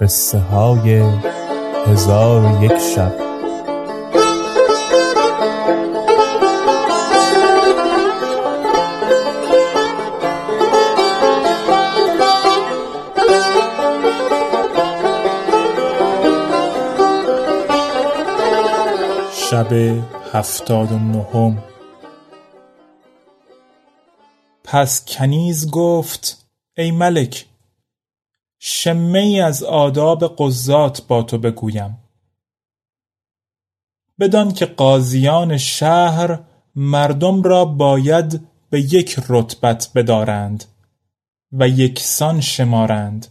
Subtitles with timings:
[0.00, 1.02] قصه های
[1.86, 3.12] هزار و یک شب.
[19.50, 19.72] شب
[20.32, 21.58] هفتاد و نهم.
[24.64, 27.46] پس کنیز گفت ای ملک
[28.58, 31.98] شمه ای از آداب قضات با تو بگویم.
[34.18, 36.38] بدان که قاضیان شهر
[36.76, 40.64] مردم را باید به یک رتبت بدارند
[41.52, 43.26] و یکسان شمارند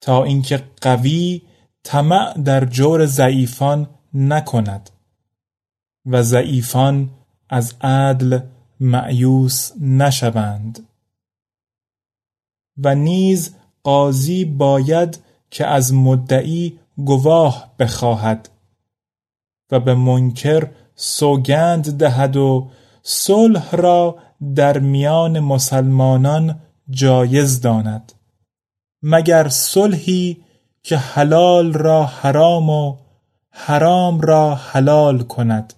[0.00, 1.42] تا اینکه قوی
[1.82, 4.90] طمع در جور ضعیفان نکند
[6.06, 7.10] و ضعیفان
[7.48, 8.40] از عدل
[8.80, 10.88] معیوس نشوند.
[12.76, 13.54] و نیز
[13.88, 15.18] قاضی باید
[15.50, 18.48] که از مدعی گواه بخواهد
[19.70, 22.70] و به منکر سوگند دهد و
[23.02, 24.18] صلح را
[24.54, 26.60] در میان مسلمانان
[26.90, 28.12] جایز داند
[29.02, 30.36] مگر صلحی
[30.82, 32.96] که حلال را حرام و
[33.50, 35.74] حرام را حلال کند.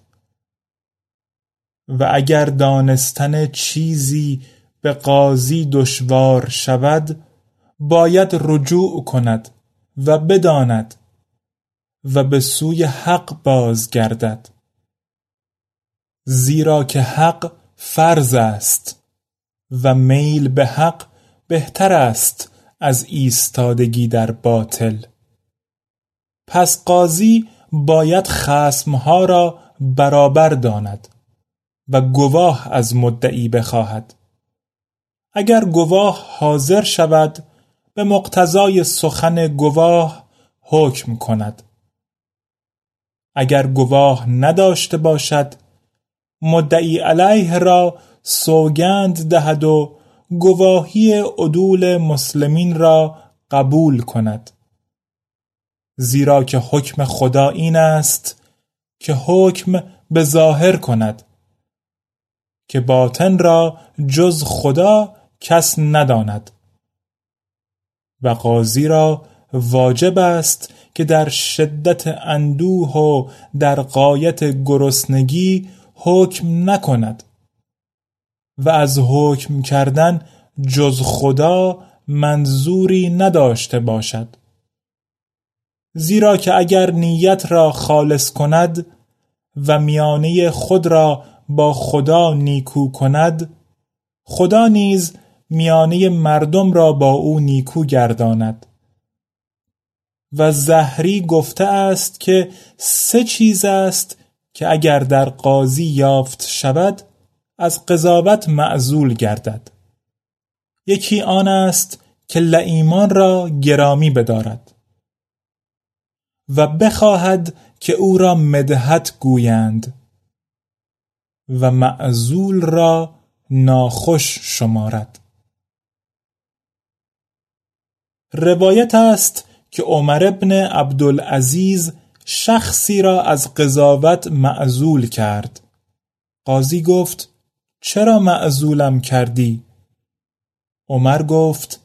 [1.87, 4.41] و اگر دانستن چیزی
[4.81, 7.23] به قاضی دشوار شود
[7.83, 9.49] باید رجوع کند
[9.97, 10.95] و بداند
[12.03, 14.49] و به سوی حق بازگردد.
[16.25, 19.03] زیرا که حق فرض است
[19.83, 21.07] و میل به حق
[21.47, 24.97] بهتر است از ایستادگی در باطل.
[26.47, 31.07] پس قاضی باید خصمها را برابر داند
[31.87, 34.13] و گواه از مدعی بخواهد.
[35.33, 37.43] اگر گواه حاضر شود
[37.93, 40.27] به مقتضای سخن گواه
[40.61, 41.63] حکم کند.
[43.35, 45.53] اگر گواه نداشته باشد
[46.41, 49.97] مدعی علیه را سوگند دهد و
[50.39, 53.17] گواهی عدول مسلمین را
[53.51, 54.51] قبول کند.
[55.97, 58.43] زیرا که حکم خدا این است
[58.99, 61.23] که حکم به ظاهر کند
[62.67, 66.51] که باطن را جز خدا کس نداند.
[68.23, 69.21] و قاضی را
[69.53, 77.23] واجب است که در شدت اندوه و در قایت گرسنگی حکم نکند
[78.57, 80.21] و از حکم کردن
[80.67, 84.27] جز خدا منظوری نداشته باشد.
[85.95, 88.85] زیرا که اگر نیت را خالص کند
[89.67, 93.53] و میانه خود را با خدا نیکو کند
[94.23, 95.13] خدا نیز
[95.51, 98.65] میانه مردم را با او نیکو گرداند.
[100.33, 104.17] و زهری گفته است که سه چیز است
[104.53, 107.01] که اگر در قاضی یافت شود
[107.57, 109.67] از قضاوت معزول گردد.
[110.85, 114.71] یکی آن است که لعیمان را گرامی بدارد
[116.49, 119.93] و بخواهد که او را مدحت گویند
[121.49, 123.15] و معزول را
[123.49, 125.20] ناخوش شمارد.
[128.33, 131.93] روایت است که عمر ابن عبدالعزیز
[132.25, 135.61] شخصی را از قضاوت معزول کرد.
[136.45, 137.29] قاضی گفت
[137.81, 139.63] چرا معزولم کردی؟
[140.89, 141.79] عمر گفت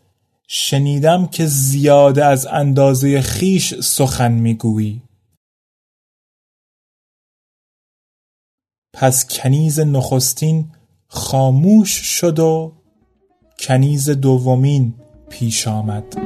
[0.49, 5.03] شنیدم که زیاده از اندازه خیش سخن می‌گویی.
[8.93, 10.73] پس کنیز نخستین
[11.09, 12.73] خاموش شد و
[13.59, 14.95] کنیز دومین
[15.29, 16.26] پیش آمد.